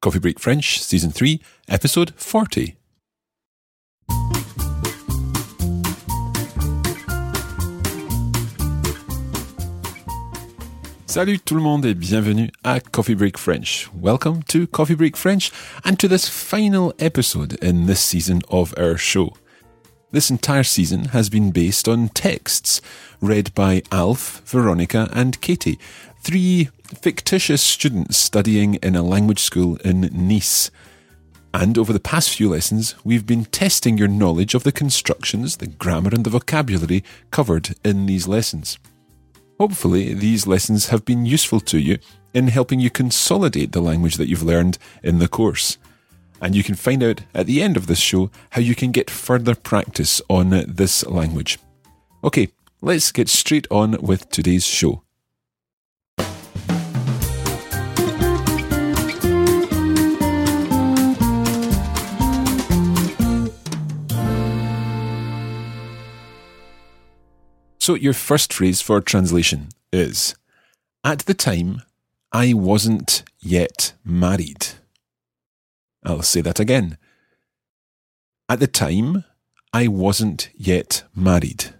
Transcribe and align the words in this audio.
Coffee 0.00 0.18
Break 0.18 0.38
French, 0.38 0.80
Season 0.80 1.10
3, 1.10 1.40
Episode 1.68 2.14
40. 2.16 2.74
Salut 11.06 11.38
tout 11.40 11.54
le 11.54 11.60
monde 11.60 11.84
et 11.84 11.92
bienvenue 11.92 12.50
à 12.64 12.80
Coffee 12.80 13.14
Break 13.14 13.36
French. 13.36 13.90
Welcome 13.94 14.42
to 14.44 14.66
Coffee 14.66 14.94
Break 14.94 15.18
French 15.18 15.50
and 15.84 15.96
to 15.96 16.08
this 16.08 16.28
final 16.30 16.94
episode 16.98 17.58
in 17.60 17.86
this 17.86 18.00
season 18.00 18.40
of 18.48 18.72
our 18.78 18.96
show. 18.96 19.34
This 20.12 20.28
entire 20.28 20.64
season 20.64 21.06
has 21.06 21.30
been 21.30 21.52
based 21.52 21.86
on 21.86 22.08
texts 22.08 22.80
read 23.20 23.54
by 23.54 23.82
Alf, 23.92 24.42
Veronica, 24.44 25.08
and 25.12 25.40
Katie, 25.40 25.78
three 26.20 26.68
fictitious 27.00 27.62
students 27.62 28.16
studying 28.16 28.74
in 28.76 28.96
a 28.96 29.04
language 29.04 29.38
school 29.38 29.76
in 29.84 30.10
Nice. 30.12 30.72
And 31.54 31.78
over 31.78 31.92
the 31.92 32.00
past 32.00 32.30
few 32.30 32.48
lessons, 32.48 32.96
we've 33.04 33.24
been 33.24 33.44
testing 33.44 33.98
your 33.98 34.08
knowledge 34.08 34.54
of 34.54 34.64
the 34.64 34.72
constructions, 34.72 35.58
the 35.58 35.68
grammar, 35.68 36.10
and 36.12 36.24
the 36.24 36.30
vocabulary 36.30 37.04
covered 37.30 37.76
in 37.84 38.06
these 38.06 38.26
lessons. 38.26 38.80
Hopefully, 39.60 40.12
these 40.12 40.44
lessons 40.44 40.88
have 40.88 41.04
been 41.04 41.24
useful 41.24 41.60
to 41.60 41.78
you 41.78 41.98
in 42.34 42.48
helping 42.48 42.80
you 42.80 42.90
consolidate 42.90 43.70
the 43.70 43.80
language 43.80 44.16
that 44.16 44.28
you've 44.28 44.42
learned 44.42 44.76
in 45.04 45.20
the 45.20 45.28
course. 45.28 45.78
And 46.40 46.54
you 46.54 46.62
can 46.62 46.74
find 46.74 47.02
out 47.02 47.20
at 47.34 47.46
the 47.46 47.62
end 47.62 47.76
of 47.76 47.86
this 47.86 48.00
show 48.00 48.30
how 48.50 48.60
you 48.60 48.74
can 48.74 48.92
get 48.92 49.10
further 49.10 49.54
practice 49.54 50.22
on 50.28 50.50
this 50.66 51.04
language. 51.06 51.58
Okay, 52.24 52.48
let's 52.80 53.12
get 53.12 53.28
straight 53.28 53.66
on 53.70 53.96
with 54.00 54.30
today's 54.30 54.66
show. 54.66 55.02
So, 67.78 67.94
your 67.94 68.12
first 68.12 68.52
phrase 68.52 68.80
for 68.80 69.00
translation 69.00 69.68
is 69.92 70.34
At 71.02 71.20
the 71.20 71.34
time, 71.34 71.82
I 72.30 72.52
wasn't 72.52 73.24
yet 73.40 73.94
married. 74.04 74.79
I'll 76.02 76.22
say 76.22 76.40
that 76.40 76.60
again. 76.60 76.98
At 78.48 78.60
the 78.60 78.66
time, 78.66 79.24
I 79.72 79.86
wasn't 79.86 80.50
yet 80.54 81.04
married. 81.14 81.74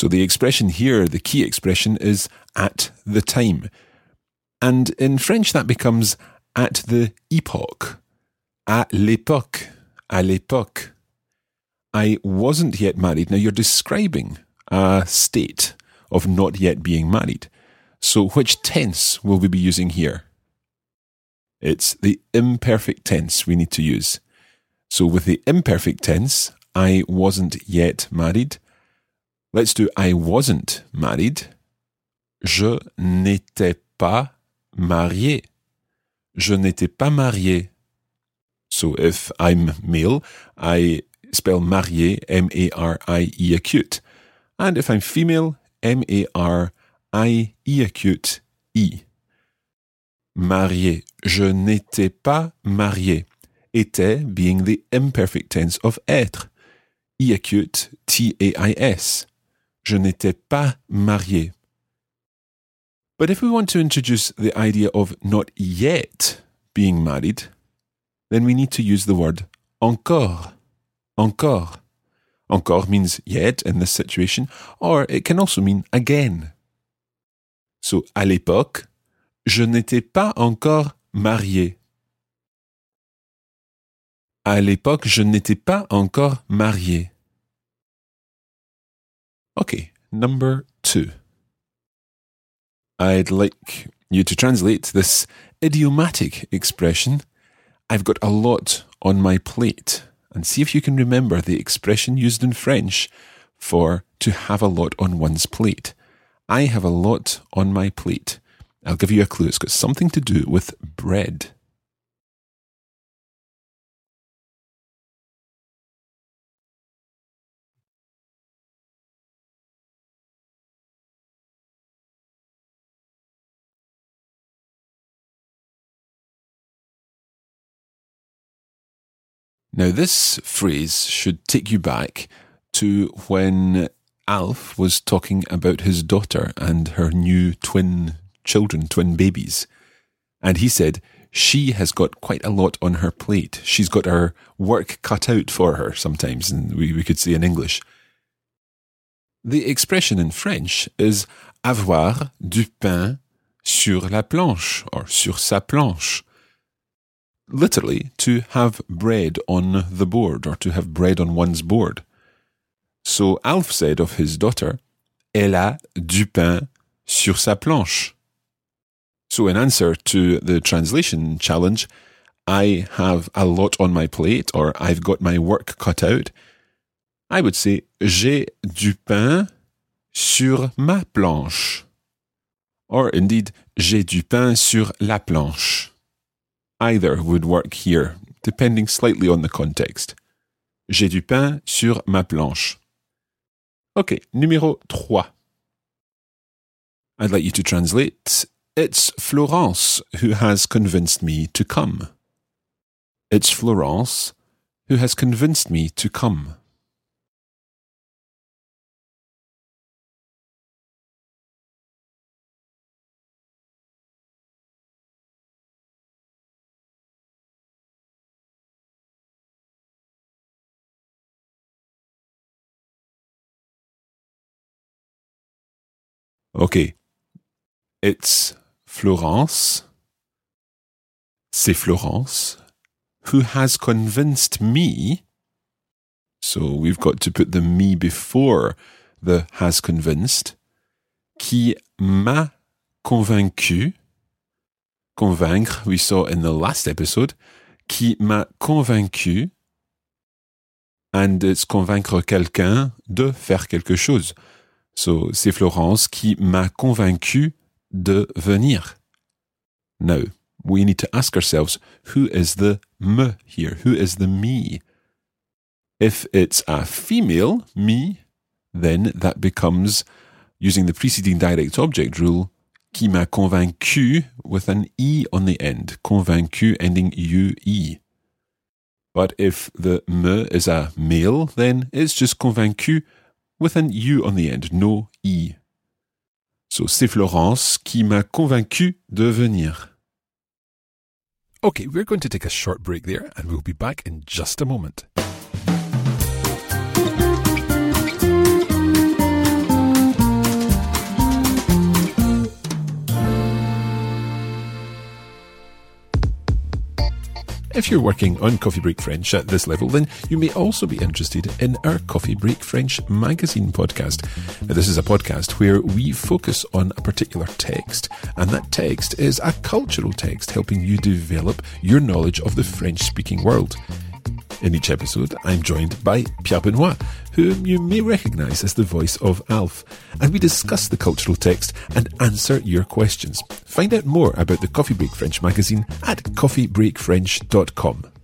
So 0.00 0.08
the 0.08 0.22
expression 0.22 0.70
here, 0.70 1.06
the 1.06 1.18
key 1.18 1.42
expression 1.42 1.98
is 1.98 2.26
at 2.56 2.90
the 3.04 3.20
time. 3.20 3.68
And 4.62 4.90
in 4.90 5.18
French, 5.18 5.52
that 5.52 5.66
becomes 5.66 6.16
at 6.54 6.82
the 6.86 7.12
epoch. 7.30 7.98
À 8.68 8.86
l'époque. 8.92 9.68
À 10.10 10.22
l'époque. 10.22 10.92
I 11.92 12.18
wasn't 12.22 12.80
yet 12.80 12.96
married. 12.96 13.30
Now 13.30 13.36
you're 13.36 13.50
describing 13.50 14.38
a 14.68 15.04
state 15.06 15.74
of 16.10 16.26
not 16.26 16.60
yet 16.60 16.82
being 16.82 17.10
married. 17.10 17.48
So 18.00 18.28
which 18.28 18.62
tense 18.62 19.22
will 19.24 19.38
we 19.38 19.48
be 19.48 19.58
using 19.58 19.90
here? 19.90 20.24
It's 21.60 21.94
the 21.94 22.20
imperfect 22.32 23.04
tense 23.04 23.46
we 23.46 23.56
need 23.56 23.70
to 23.72 23.82
use. 23.82 24.20
So 24.88 25.06
with 25.06 25.24
the 25.24 25.42
imperfect 25.46 26.04
tense, 26.04 26.52
I 26.74 27.02
wasn't 27.08 27.68
yet 27.68 28.08
married. 28.10 28.58
Let's 29.52 29.74
do 29.74 29.88
I 29.96 30.12
wasn't 30.12 30.82
married. 30.92 31.48
Je 32.42 32.78
n'étais 32.98 33.76
pas 33.98 34.30
marié. 34.76 35.42
Je 36.34 36.54
n'étais 36.54 36.88
pas 36.88 37.10
marié. 37.10 37.70
So 38.70 38.94
if 38.98 39.32
I'm 39.38 39.74
male, 39.82 40.20
I 40.56 41.02
spell 41.32 41.60
marié 41.60 42.20
M-A-R-I-E 42.28 43.54
acute. 43.54 44.02
And 44.58 44.76
if 44.76 44.88
I'm 44.88 45.00
female, 45.00 45.56
M-A-R-I-E 45.82 47.82
acute 47.82 48.42
E. 48.76 49.04
Marié. 50.36 51.04
Je 51.24 51.44
n'étais 51.44 52.10
pas 52.10 52.52
marié. 52.64 53.26
Était 53.72 54.16
being 54.16 54.64
the 54.64 54.82
imperfect 54.92 55.50
tense 55.50 55.78
of 55.82 55.98
être. 56.08 56.50
E 57.20 57.32
acute 57.32 57.90
T-A-I-S. 58.06 59.26
Je 59.82 59.96
n'étais 59.96 60.32
pas 60.32 60.76
marié. 60.88 61.52
But 63.20 63.28
if 63.28 63.42
we 63.42 63.50
want 63.50 63.68
to 63.70 63.80
introduce 63.80 64.32
the 64.38 64.56
idea 64.56 64.88
of 64.94 65.14
not 65.22 65.50
yet 65.54 66.40
being 66.72 67.04
married, 67.04 67.48
then 68.30 68.44
we 68.44 68.54
need 68.54 68.70
to 68.70 68.82
use 68.82 69.04
the 69.04 69.14
word 69.14 69.44
encore. 69.82 70.54
Encore. 71.18 71.82
Encore 72.48 72.88
means 72.88 73.20
yet 73.26 73.60
in 73.60 73.78
this 73.78 73.90
situation, 73.90 74.48
or 74.78 75.04
it 75.10 75.26
can 75.26 75.38
also 75.38 75.60
mean 75.60 75.84
again. 75.92 76.54
So, 77.82 78.06
à 78.16 78.24
l'époque, 78.24 78.86
je 79.44 79.64
n'étais 79.64 80.00
pas 80.00 80.32
encore 80.36 80.96
marié. 81.12 81.76
À 84.46 84.62
l'époque, 84.62 85.06
je 85.06 85.22
n'étais 85.22 85.56
pas 85.56 85.86
encore 85.90 86.42
marié. 86.48 87.10
Okay, 89.56 89.92
number 90.10 90.64
two. 90.82 91.10
I'd 93.00 93.30
like 93.30 93.86
you 94.10 94.24
to 94.24 94.36
translate 94.36 94.88
this 94.92 95.26
idiomatic 95.64 96.46
expression, 96.52 97.22
I've 97.88 98.04
got 98.04 98.18
a 98.20 98.28
lot 98.28 98.84
on 99.00 99.22
my 99.22 99.38
plate, 99.38 100.02
and 100.34 100.46
see 100.46 100.60
if 100.60 100.74
you 100.74 100.82
can 100.82 100.96
remember 100.96 101.40
the 101.40 101.58
expression 101.58 102.18
used 102.18 102.44
in 102.44 102.52
French 102.52 103.08
for 103.56 104.04
to 104.18 104.32
have 104.32 104.60
a 104.60 104.66
lot 104.66 104.94
on 104.98 105.18
one's 105.18 105.46
plate. 105.46 105.94
I 106.46 106.66
have 106.66 106.84
a 106.84 106.90
lot 106.90 107.40
on 107.54 107.72
my 107.72 107.88
plate. 107.88 108.38
I'll 108.84 108.96
give 108.96 109.10
you 109.10 109.22
a 109.22 109.26
clue. 109.26 109.46
It's 109.46 109.56
got 109.56 109.70
something 109.70 110.10
to 110.10 110.20
do 110.20 110.44
with 110.46 110.78
bread. 110.78 111.52
Now, 129.80 129.90
this 129.90 130.38
phrase 130.44 131.06
should 131.06 131.48
take 131.48 131.70
you 131.70 131.78
back 131.78 132.28
to 132.74 133.06
when 133.28 133.88
Alf 134.28 134.78
was 134.78 135.00
talking 135.00 135.42
about 135.50 135.80
his 135.80 136.02
daughter 136.02 136.52
and 136.58 136.88
her 136.98 137.10
new 137.10 137.54
twin 137.54 138.16
children, 138.44 138.88
twin 138.88 139.16
babies. 139.16 139.66
And 140.42 140.58
he 140.58 140.68
said, 140.68 141.00
she 141.30 141.72
has 141.72 141.92
got 141.92 142.20
quite 142.20 142.44
a 142.44 142.50
lot 142.50 142.76
on 142.82 142.96
her 142.96 143.10
plate. 143.10 143.62
She's 143.64 143.88
got 143.88 144.04
her 144.04 144.34
work 144.58 144.98
cut 145.00 145.30
out 145.30 145.50
for 145.50 145.76
her 145.76 145.94
sometimes, 145.94 146.50
and 146.50 146.74
we, 146.74 146.92
we 146.92 147.02
could 147.02 147.18
say 147.18 147.32
in 147.32 147.42
English. 147.42 147.80
The 149.42 149.66
expression 149.66 150.18
in 150.18 150.30
French 150.30 150.90
is 150.98 151.26
avoir 151.64 152.32
du 152.46 152.66
pain 152.80 153.18
sur 153.64 154.00
la 154.10 154.20
planche 154.20 154.84
or 154.92 155.06
sur 155.06 155.38
sa 155.38 155.58
planche 155.58 156.22
literally 157.52 158.10
to 158.18 158.42
have 158.50 158.80
bread 158.88 159.38
on 159.46 159.84
the 159.90 160.06
board 160.06 160.46
or 160.46 160.56
to 160.56 160.70
have 160.70 160.94
bread 160.94 161.20
on 161.20 161.34
one's 161.34 161.62
board. 161.62 162.02
So 163.04 163.38
Alf 163.44 163.72
said 163.72 164.00
of 164.00 164.16
his 164.16 164.36
daughter, 164.36 164.78
Elle 165.34 165.54
a 165.54 165.78
du 165.94 166.26
pain 166.26 166.68
sur 167.06 167.36
sa 167.36 167.54
planche. 167.54 168.14
So 169.28 169.46
in 169.46 169.56
answer 169.56 169.94
to 169.94 170.40
the 170.40 170.60
translation 170.60 171.38
challenge, 171.38 171.88
I 172.46 172.86
have 172.92 173.30
a 173.34 173.44
lot 173.44 173.76
on 173.78 173.92
my 173.92 174.06
plate 174.08 174.50
or 174.54 174.72
I've 174.80 175.02
got 175.02 175.20
my 175.20 175.38
work 175.38 175.78
cut 175.78 176.02
out, 176.02 176.30
I 177.30 177.40
would 177.40 177.54
say 177.54 177.82
J'ai 178.00 178.46
du 178.62 178.94
pain 178.94 179.46
sur 180.12 180.72
ma 180.76 181.02
planche. 181.14 181.84
Or 182.88 183.08
indeed, 183.10 183.52
J'ai 183.76 184.02
du 184.02 184.22
pain 184.24 184.56
sur 184.56 184.90
la 185.00 185.18
planche. 185.20 185.89
Either 186.80 187.22
would 187.22 187.44
work 187.44 187.74
here, 187.74 188.16
depending 188.42 188.88
slightly 188.88 189.28
on 189.28 189.42
the 189.42 189.48
context. 189.48 190.14
J'ai 190.88 191.08
du 191.08 191.20
pain 191.20 191.60
sur 191.66 192.02
ma 192.06 192.22
planche. 192.22 192.78
Ok, 193.94 194.20
numéro 194.32 194.80
3. 194.88 195.32
I'd 197.18 197.30
like 197.30 197.44
you 197.44 197.50
to 197.50 197.62
translate 197.62 198.46
It's 198.76 199.10
Florence 199.18 200.00
who 200.20 200.30
has 200.30 200.64
convinced 200.64 201.22
me 201.22 201.48
to 201.48 201.64
come. 201.64 202.08
It's 203.30 203.50
Florence 203.50 204.32
who 204.88 204.96
has 204.96 205.14
convinced 205.14 205.70
me 205.70 205.90
to 205.90 206.08
come. 206.08 206.54
Okay. 226.54 226.94
It's 228.02 228.56
Florence. 228.86 229.84
C'est 231.52 231.74
Florence 231.74 232.60
who 233.26 233.40
has 233.40 233.76
convinced 233.76 234.60
me. 234.60 235.22
So 236.40 236.74
we've 236.74 236.98
got 236.98 237.20
to 237.20 237.30
put 237.30 237.52
the 237.52 237.60
me 237.60 237.94
before 237.94 238.76
the 239.22 239.46
has 239.52 239.80
convinced. 239.80 240.56
Qui 241.38 241.76
m'a 241.98 242.52
convaincu. 243.04 243.94
Convaincre, 245.16 245.82
we 245.86 245.98
saw 245.98 246.24
in 246.24 246.40
the 246.40 246.52
last 246.52 246.88
episode. 246.88 247.34
Qui 247.88 248.16
m'a 248.18 248.46
convaincu. 248.58 249.50
And 251.12 251.42
it's 251.42 251.64
convaincre 251.64 252.20
quelqu'un 252.22 252.92
de 253.08 253.32
faire 253.32 253.66
quelque 253.68 253.96
chose. 253.96 254.34
So, 254.94 255.30
c'est 255.32 255.52
Florence 255.52 256.08
qui 256.08 256.36
m'a 256.38 256.68
convaincu 256.68 257.54
de 257.92 258.28
venir. 258.36 258.96
Now, 259.98 260.22
we 260.64 260.84
need 260.84 260.98
to 260.98 261.08
ask 261.12 261.36
ourselves 261.36 261.78
who 262.14 262.28
is 262.32 262.56
the 262.56 262.80
me 262.98 263.34
here? 263.44 263.78
Who 263.84 263.92
is 263.92 264.16
the 264.16 264.26
me? 264.26 264.80
If 265.98 266.26
it's 266.32 266.62
a 266.66 266.84
female, 266.84 267.64
me, 267.74 268.20
then 268.72 269.12
that 269.14 269.40
becomes, 269.40 270.04
using 270.58 270.86
the 270.86 270.94
preceding 270.94 271.38
direct 271.38 271.78
object 271.78 272.18
rule, 272.18 272.50
qui 272.92 273.08
m'a 273.08 273.26
convaincu 273.26 274.24
with 274.44 274.68
an 274.68 274.86
E 274.98 275.24
on 275.32 275.44
the 275.44 275.60
end. 275.60 275.98
Convaincu 276.02 276.76
ending 276.80 277.12
UE. 277.16 277.98
But 279.14 279.34
if 279.38 279.70
the 279.74 280.02
me 280.08 280.46
is 280.50 280.68
a 280.68 280.92
male, 280.96 281.46
then 281.46 281.88
it's 281.92 282.14
just 282.14 282.38
convaincu 282.38 283.02
with 283.60 283.76
an 283.76 283.92
U 283.92 284.24
on 284.24 284.34
the 284.34 284.50
end, 284.50 284.72
no 284.72 285.08
E. 285.22 285.54
So 286.70 286.86
c'est 286.86 287.08
Florence 287.08 287.78
qui 287.78 288.02
m'a 288.02 288.22
convaincu 288.22 288.98
de 289.10 289.30
venir. 289.30 289.90
Okay, 291.62 291.86
we're 291.86 292.04
going 292.04 292.20
to 292.20 292.28
take 292.28 292.46
a 292.46 292.50
short 292.50 292.82
break 292.82 293.04
there 293.04 293.30
and 293.36 293.50
we'll 293.50 293.60
be 293.60 293.74
back 293.74 294.02
in 294.06 294.22
just 294.24 294.62
a 294.62 294.64
moment. 294.64 295.04
If 307.72 307.88
you're 307.88 308.00
working 308.00 308.36
on 308.42 308.58
Coffee 308.58 308.80
Break 308.80 309.00
French 309.00 309.32
at 309.32 309.46
this 309.46 309.68
level, 309.68 309.88
then 309.88 310.08
you 310.28 310.36
may 310.36 310.52
also 310.54 310.88
be 310.88 310.96
interested 310.96 311.46
in 311.62 311.76
our 311.84 312.00
Coffee 312.00 312.34
Break 312.34 312.64
French 312.64 313.00
magazine 313.08 313.70
podcast. 313.70 314.24
Now, 314.66 314.74
this 314.74 314.88
is 314.88 314.98
a 314.98 315.04
podcast 315.04 315.52
where 315.60 315.80
we 315.80 316.10
focus 316.10 316.66
on 316.74 316.90
a 316.96 317.00
particular 317.00 317.46
text, 317.46 318.08
and 318.36 318.50
that 318.50 318.72
text 318.72 319.20
is 319.20 319.40
a 319.44 319.52
cultural 319.62 320.12
text 320.12 320.50
helping 320.50 320.80
you 320.80 320.96
develop 320.96 321.62
your 321.80 322.00
knowledge 322.00 322.40
of 322.40 322.56
the 322.56 322.64
French 322.64 323.02
speaking 323.02 323.44
world. 323.44 323.76
In 324.62 324.74
each 324.74 324.90
episode, 324.90 325.32
I'm 325.44 325.62
joined 325.62 326.02
by 326.02 326.24
Pierre 326.42 326.60
Benoit, 326.60 327.00
whom 327.40 327.66
you 327.66 327.80
may 327.80 328.00
recognise 328.00 328.62
as 328.62 328.74
the 328.74 328.82
voice 328.82 329.16
of 329.18 329.42
Alf, 329.48 329.84
and 330.20 330.32
we 330.32 330.38
discuss 330.38 330.88
the 330.88 330.96
cultural 330.96 331.36
text 331.36 331.72
and 331.94 332.08
answer 332.20 332.58
your 332.58 332.84
questions. 332.84 333.42
Find 333.48 333.94
out 333.94 334.04
more 334.04 334.34
about 334.36 334.60
the 334.60 334.68
Coffee 334.68 334.94
Break 334.94 335.12
French 335.12 335.42
magazine 335.42 335.86
at 336.06 336.22
coffeebreakfrench.com. 336.22 338.19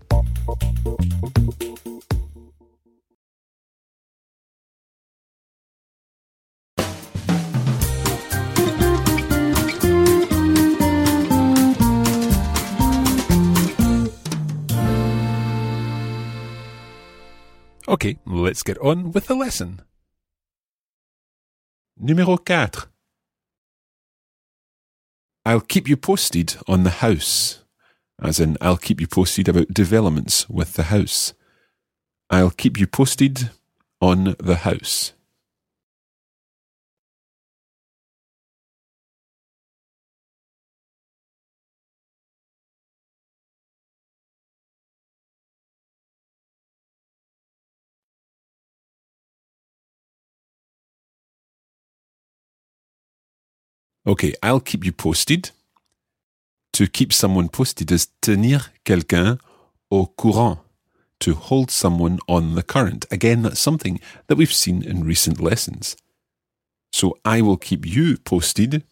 Okay, 17.96 18.18
let's 18.26 18.62
get 18.62 18.76
on 18.82 19.10
with 19.10 19.26
the 19.26 19.34
lesson. 19.34 19.80
Numéro 21.98 22.36
4. 22.36 22.90
I'll 25.46 25.62
keep 25.62 25.88
you 25.88 25.96
posted 25.96 26.58
on 26.68 26.82
the 26.82 26.90
house. 26.90 27.64
As 28.22 28.38
in, 28.38 28.58
I'll 28.60 28.76
keep 28.76 29.00
you 29.00 29.06
posted 29.06 29.48
about 29.48 29.72
developments 29.72 30.46
with 30.50 30.74
the 30.74 30.82
house. 30.82 31.32
I'll 32.28 32.50
keep 32.50 32.78
you 32.78 32.86
posted 32.86 33.48
on 34.02 34.36
the 34.38 34.56
house. 34.56 35.14
Okay, 54.06 54.34
I'll 54.40 54.60
keep 54.60 54.84
you 54.84 54.92
posted. 54.92 55.50
To 56.74 56.86
keep 56.86 57.12
someone 57.12 57.48
posted 57.48 57.90
is 57.90 58.08
tenir 58.20 58.70
quelqu'un 58.84 59.38
au 59.90 60.06
courant, 60.06 60.60
to 61.20 61.34
hold 61.34 61.70
someone 61.70 62.20
on 62.28 62.54
the 62.54 62.62
current. 62.62 63.06
Again, 63.10 63.42
that's 63.42 63.58
something 63.58 63.98
that 64.28 64.36
we've 64.36 64.52
seen 64.52 64.82
in 64.82 65.02
recent 65.02 65.40
lessons. 65.40 65.96
So 66.92 67.18
I 67.24 67.40
will 67.40 67.56
keep 67.56 67.84
you 67.84 68.16
posted. 68.18 68.84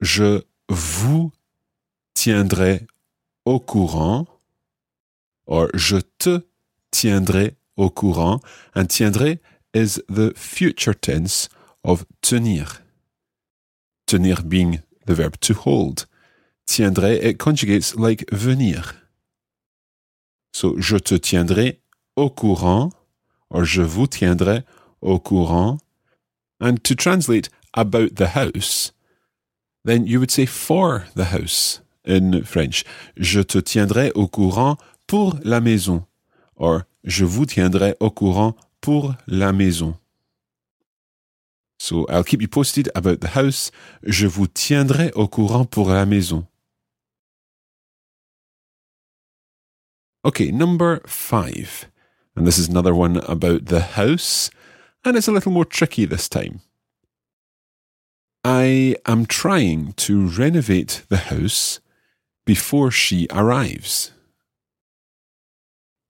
Je 0.00 0.42
vous 0.68 1.32
tiendrai 2.14 2.86
au 3.44 3.58
courant. 3.58 4.28
Or 5.46 5.70
je 5.74 6.02
te 6.18 6.42
tiendrai 6.92 7.56
au 7.76 7.90
courant. 7.90 8.40
And 8.74 8.88
tiendrai 8.88 9.40
is 9.74 10.00
the 10.08 10.34
future 10.36 10.94
tense 10.94 11.48
of 11.82 12.06
tenir 12.20 12.81
tenir 14.12 14.42
being 14.46 14.82
the 15.06 15.14
verb 15.14 15.40
to 15.40 15.54
hold. 15.54 16.06
Tiendrai, 16.66 17.18
it 17.22 17.38
conjugates 17.38 17.94
like 17.96 18.24
venir. 18.30 18.94
So, 20.52 20.78
je 20.78 20.98
te 20.98 21.14
tiendrai 21.14 21.78
au 22.14 22.28
courant, 22.28 22.92
or 23.48 23.64
je 23.64 23.82
vous 23.82 24.06
tiendrai 24.06 24.64
au 25.00 25.18
courant. 25.18 25.78
And 26.60 26.84
to 26.84 26.94
translate 26.94 27.48
about 27.74 28.16
the 28.16 28.28
house, 28.34 28.92
then 29.84 30.06
you 30.06 30.20
would 30.20 30.30
say 30.30 30.46
for 30.46 31.06
the 31.14 31.32
house 31.32 31.80
in 32.04 32.44
French. 32.44 32.84
Je 33.16 33.40
te 33.40 33.58
tiendrai 33.58 34.12
au 34.14 34.28
courant 34.28 34.76
pour 35.06 35.38
la 35.42 35.60
maison, 35.60 36.04
or 36.56 36.82
je 37.02 37.24
vous 37.24 37.46
tiendrai 37.46 37.96
au 37.98 38.10
courant 38.10 38.54
pour 38.82 39.14
la 39.26 39.52
maison. 39.52 39.96
So 41.82 42.06
I'll 42.08 42.22
keep 42.22 42.40
you 42.40 42.46
posted 42.46 42.88
about 42.94 43.22
the 43.22 43.34
house. 43.34 43.72
Je 44.04 44.28
vous 44.28 44.46
tiendrai 44.46 45.10
au 45.16 45.26
courant 45.26 45.68
pour 45.68 45.88
la 45.88 46.04
maison. 46.04 46.46
Okay, 50.24 50.52
number 50.52 51.00
five. 51.08 51.90
And 52.36 52.46
this 52.46 52.56
is 52.56 52.68
another 52.68 52.94
one 52.94 53.16
about 53.28 53.66
the 53.66 53.80
house, 53.80 54.48
and 55.04 55.16
it's 55.16 55.26
a 55.26 55.32
little 55.32 55.50
more 55.50 55.64
tricky 55.64 56.04
this 56.04 56.28
time. 56.28 56.60
I 58.44 58.94
am 59.04 59.26
trying 59.26 59.94
to 59.94 60.28
renovate 60.28 61.02
the 61.08 61.32
house 61.32 61.80
before 62.46 62.92
she 62.92 63.26
arrives. 63.32 64.12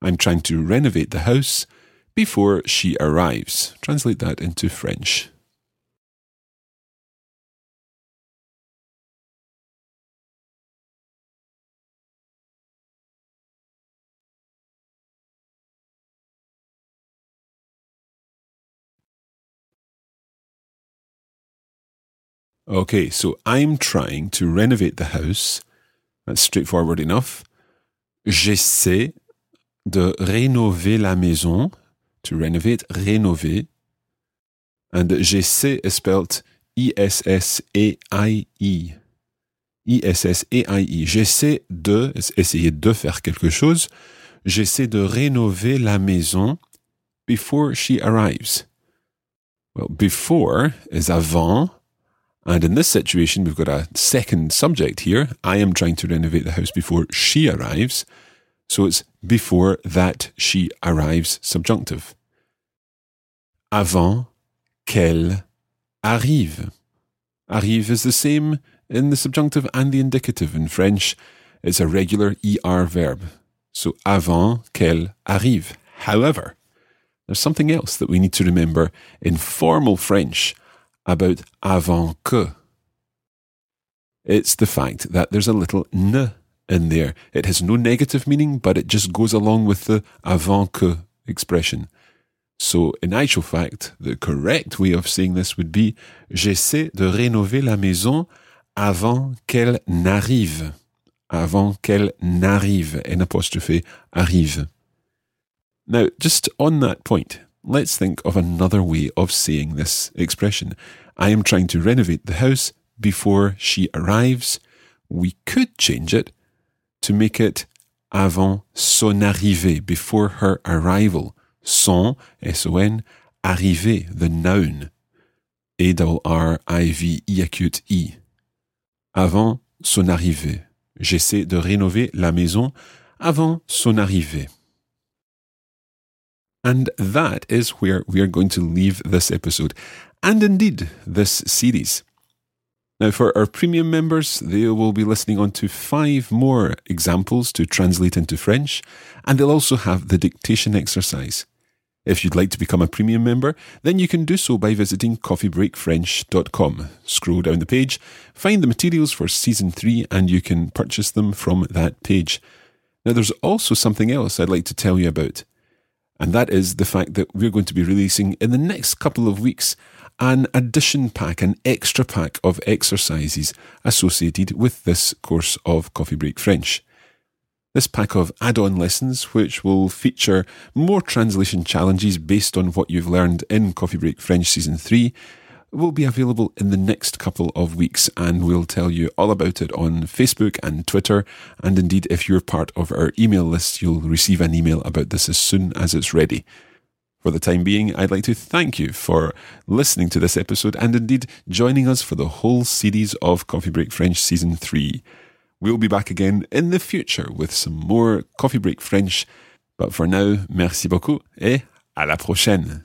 I'm 0.03 0.19
trying 0.19 0.43
to 0.43 0.63
renovate 0.63 1.13
the 1.13 1.21
house 1.21 1.67
before 2.15 2.61
she 2.67 2.95
arrives. 3.01 3.75
Translate 3.81 4.19
that 4.19 4.39
into 4.39 4.69
French. 4.69 5.31
Okay, 22.69 23.11
so 23.11 23.37
I'm 23.45 23.77
trying 23.77 24.31
to 24.31 24.49
renovate 24.49 24.97
the 24.97 25.07
house. 25.07 25.61
That's 26.27 26.41
straightforward 26.41 27.01
enough. 27.01 27.43
J'essaie 28.27 29.15
de 29.85 30.15
rénover 30.21 30.99
la 30.99 31.17
maison. 31.17 31.73
To 32.25 32.39
renovate, 32.39 32.85
rénover. 32.89 33.67
And 34.93 35.09
j'essaie 35.23 35.81
is 35.83 35.95
spelled 35.95 36.43
E 36.77 36.93
S 36.97 37.23
S 37.27 37.61
A 37.77 37.99
I 38.13 38.47
E. 38.61 38.93
E. 39.85 40.01
J'essaie 41.05 41.63
de, 41.69 42.13
essayer 42.37 42.71
de 42.71 42.93
faire 42.93 43.23
quelque 43.23 43.51
chose. 43.51 43.89
J'essaie 44.45 44.87
de 44.87 45.01
rénover 45.01 45.79
la 45.79 45.99
maison 45.99 46.59
before 47.27 47.75
she 47.75 48.01
arrives. 48.03 48.67
Well, 49.75 49.89
before 49.89 50.75
is 50.93 51.11
avant. 51.11 51.71
And 52.45 52.65
in 52.65 52.75
this 52.75 52.89
situation, 52.89 53.45
we've 53.45 53.57
got 53.57 53.69
a 53.69 53.89
second 53.95 54.53
subject 54.53 55.01
here. 55.01 55.29
I 55.45 55.59
am 55.59 55.73
trying 55.73 55.97
to 55.97 56.09
renovate 56.09 56.45
the 56.45 56.53
house 56.53 56.71
before 56.71 57.07
she 57.13 57.49
arrives. 57.49 58.05
So 58.69 58.87
it's 58.87 59.05
before 59.25 59.79
that 59.85 60.33
she 60.37 60.71
arrives 60.83 61.39
subjunctive. 61.43 62.15
Avant 63.71 64.27
qu'elle 64.87 65.45
arrive. 66.05 66.71
Arrive 67.49 67.91
is 67.91 68.03
the 68.03 68.13
same 68.13 68.59
in 68.89 69.11
the 69.11 69.17
subjunctive 69.17 69.69
and 69.73 69.93
the 69.93 70.01
indicative. 70.01 70.57
In 70.57 70.69
French, 70.69 71.17
it's 71.63 71.81
a 71.81 71.87
regular 71.87 72.35
ER 72.45 72.85
verb. 72.85 73.23
So 73.73 73.95
avant 74.05 74.65
qu'elle 74.73 75.15
arrive. 75.29 75.77
However, 75.99 76.57
there's 77.27 77.39
something 77.39 77.71
else 77.71 77.97
that 77.97 78.09
we 78.11 78.19
need 78.19 78.33
to 78.35 78.45
remember 78.45 78.91
in 79.21 79.37
formal 79.37 79.97
French 79.97 80.57
about 81.07 81.43
avant 81.63 82.17
que. 82.25 82.55
It's 84.25 84.55
the 84.55 84.67
fact 84.67 85.13
that 85.13 85.31
there's 85.31 85.49
a 85.49 85.53
little 85.53 85.87
ne 85.93 86.35
in 86.69 86.89
there. 86.89 87.15
It 87.33 87.47
has 87.47 87.63
no 87.63 87.77
negative 87.77 88.27
meaning, 88.27 88.59
but 88.59 88.79
it 88.79 88.87
just 88.87 89.13
goes 89.13 89.33
along 89.33 89.67
with 89.67 89.87
the 89.87 90.03
avant 90.25 90.73
que 90.73 90.99
expression. 91.27 91.89
So, 92.59 92.93
in 93.03 93.13
actual 93.13 93.43
fact, 93.43 93.93
the 93.99 94.15
correct 94.15 94.79
way 94.79 94.93
of 94.93 95.09
saying 95.09 95.35
this 95.35 95.57
would 95.57 95.73
be 95.73 95.97
J'essaie 96.31 96.91
de 96.95 97.07
rénover 97.07 97.61
la 97.61 97.77
maison 97.77 98.29
avant 98.77 99.35
qu'elle 99.49 99.81
n'arrive. 99.89 100.73
Avant 101.29 101.75
qu'elle 101.83 102.13
n'arrive. 102.21 103.03
N 103.05 103.23
apostrophe 103.23 103.83
arrive. 104.15 104.69
Now, 105.87 106.09
just 106.21 106.49
on 106.59 106.79
that 106.81 107.03
point, 107.05 107.41
let's 107.65 107.97
think 107.97 108.21
of 108.25 108.37
another 108.37 108.83
way 108.83 109.11
of 109.17 109.33
saying 109.33 109.77
this 109.77 110.11
expression. 110.15 110.75
I 111.17 111.31
am 111.31 111.43
trying 111.43 111.67
to 111.69 111.81
renovate 111.81 112.27
the 112.27 112.35
house 112.35 112.73
before 112.99 113.55
she 113.59 113.89
arrives. 113.95 114.61
We 115.09 115.37
could 115.47 115.79
change 115.79 116.15
it 116.15 116.33
to 117.03 117.13
make 117.13 117.41
it 117.41 117.67
avant 118.11 118.63
son 118.75 119.21
arrivée, 119.21 119.85
before 119.85 120.29
her 120.41 120.61
arrival. 120.65 121.37
Son, 121.63 122.17
S-O-N, 122.43 123.03
arrivée, 123.45 124.07
the 124.13 124.29
noun. 124.29 124.91
A-R-R-I-V-E 125.81 127.43
acute 127.43 127.83
E. 127.91 128.13
Avant 129.15 129.61
son 129.83 130.09
arrivée. 130.09 130.63
J'essaie 131.01 131.45
de 131.45 131.57
rénover 131.57 132.11
la 132.13 132.33
maison 132.33 132.73
avant 133.19 133.63
son 133.67 133.99
arrivée. 133.99 134.49
And 136.65 136.91
that 136.97 137.45
is 137.49 137.71
where 137.71 138.05
we 138.07 138.21
are 138.21 138.27
going 138.27 138.49
to 138.51 138.61
leave 138.61 139.03
this 139.05 139.31
episode, 139.31 139.75
and 140.23 140.43
indeed 140.43 140.89
this 141.07 141.43
series. 141.47 142.05
Now, 143.01 143.11
for 143.11 143.37
our 143.37 143.47
premium 143.47 143.91
members, 143.91 144.39
they 144.39 144.69
will 144.69 144.93
be 144.93 145.03
listening 145.03 145.39
on 145.39 145.51
to 145.53 145.67
five 145.67 146.31
more 146.31 146.75
examples 146.87 147.53
to 147.55 147.67
translate 147.67 148.17
into 148.17 148.37
French, 148.37 148.81
and 149.25 149.39
they'll 149.39 149.51
also 149.51 149.75
have 149.77 150.07
the 150.07 150.19
dictation 150.19 150.77
exercise. 150.77 151.45
If 152.05 152.23
you'd 152.23 152.37
like 152.37 152.51
to 152.51 152.59
become 152.59 152.83
a 152.83 152.87
premium 152.87 153.25
member, 153.25 153.57
then 153.83 153.99
you 153.99 154.07
can 154.07 154.25
do 154.25 154.37
so 154.37 154.59
by 154.59 154.75
visiting 154.75 155.17
coffeebreakfrench.com. 155.17 156.89
Scroll 157.05 157.43
down 157.43 157.59
the 157.59 157.67
page, 157.67 158.01
find 158.35 158.63
the 158.63 158.67
materials 158.69 159.13
for 159.13 159.27
season 159.27 159.73
three, 159.73 160.07
and 160.11 160.31
you 160.31 160.41
can 160.41 160.71
purchase 160.71 161.11
them 161.11 161.33
from 161.33 161.67
that 161.71 162.01
page. 162.03 162.41
Now, 163.05 163.13
there's 163.13 163.33
also 163.43 163.75
something 163.75 164.13
else 164.13 164.39
I'd 164.39 164.49
like 164.49 164.65
to 164.67 164.75
tell 164.75 164.99
you 164.99 165.09
about, 165.09 165.45
and 166.23 166.33
that 166.33 166.51
is 166.51 166.77
the 166.77 166.85
fact 166.85 167.15
that 167.15 167.35
we're 167.35 167.51
going 167.51 167.65
to 167.65 167.75
be 167.75 167.83
releasing 167.83 168.35
in 168.35 168.53
the 168.53 168.57
next 168.57 168.95
couple 168.95 169.27
of 169.27 169.41
weeks 169.41 169.75
an 170.21 170.47
addition 170.55 171.11
pack, 171.11 171.43
an 171.43 171.57
extra 171.65 172.05
pack 172.05 172.39
of 172.45 172.61
exercises 172.65 173.53
associated 173.85 174.53
with 174.53 174.85
this 174.85 175.15
course 175.23 175.59
of 175.67 175.93
Coffee 175.95 176.15
Break 176.15 176.39
French. 176.39 176.85
This 177.75 177.89
pack 177.89 178.15
of 178.15 178.31
add 178.41 178.57
on 178.57 178.77
lessons, 178.77 179.35
which 179.35 179.65
will 179.65 179.89
feature 179.89 180.47
more 180.77 181.03
translation 181.03 181.65
challenges 181.65 182.19
based 182.19 182.57
on 182.57 182.67
what 182.69 182.89
you've 182.89 183.09
learned 183.09 183.43
in 183.51 183.73
Coffee 183.73 183.99
Break 183.99 184.21
French 184.21 184.47
Season 184.47 184.77
3, 184.77 185.13
will 185.73 185.93
be 185.93 186.05
available 186.05 186.53
in 186.59 186.71
the 186.71 186.77
next 186.77 187.19
couple 187.19 187.51
of 187.57 187.75
weeks, 187.75 188.11
and 188.17 188.47
we'll 188.47 188.67
tell 188.67 188.91
you 188.91 189.11
all 189.17 189.31
about 189.31 189.63
it 189.63 189.73
on 189.73 190.03
Facebook 190.03 190.59
and 190.63 190.87
Twitter. 190.87 191.25
And 191.63 191.79
indeed, 191.79 192.07
if 192.11 192.29
you're 192.29 192.41
part 192.41 192.71
of 192.77 192.93
our 192.93 193.13
email 193.19 193.45
list, 193.45 193.81
you'll 193.81 194.01
receive 194.01 194.41
an 194.41 194.55
email 194.55 194.83
about 194.83 195.11
this 195.11 195.29
as 195.29 195.39
soon 195.39 195.73
as 195.77 195.95
it's 195.95 196.13
ready. 196.13 196.45
For 197.21 197.31
the 197.31 197.41
time 197.41 197.65
being, 197.65 197.95
I'd 197.95 198.11
like 198.11 198.25
to 198.25 198.35
thank 198.35 198.79
you 198.79 198.93
for 198.93 199.33
listening 199.67 200.09
to 200.11 200.19
this 200.21 200.37
episode 200.37 200.77
and 200.77 200.95
indeed 200.95 201.27
joining 201.49 201.89
us 201.89 202.03
for 202.03 202.17
the 202.17 202.29
whole 202.29 202.65
series 202.65 203.15
of 203.23 203.47
Coffee 203.47 203.71
Break 203.71 203.93
French 203.93 204.21
Season 204.21 204.57
3. 204.57 205.03
We'll 205.61 205.79
be 205.79 205.89
back 205.89 206.11
again 206.11 206.47
in 206.51 206.71
the 206.71 206.81
future 206.81 207.29
with 207.33 207.53
some 207.53 207.75
more 207.75 208.25
Coffee 208.39 208.59
Break 208.59 208.81
French. 208.81 209.25
But 209.79 209.95
for 209.95 210.09
now, 210.09 210.39
merci 210.49 210.89
beaucoup 210.89 211.23
et 211.41 211.63
à 211.97 212.07
la 212.07 212.17
prochaine. 212.17 212.85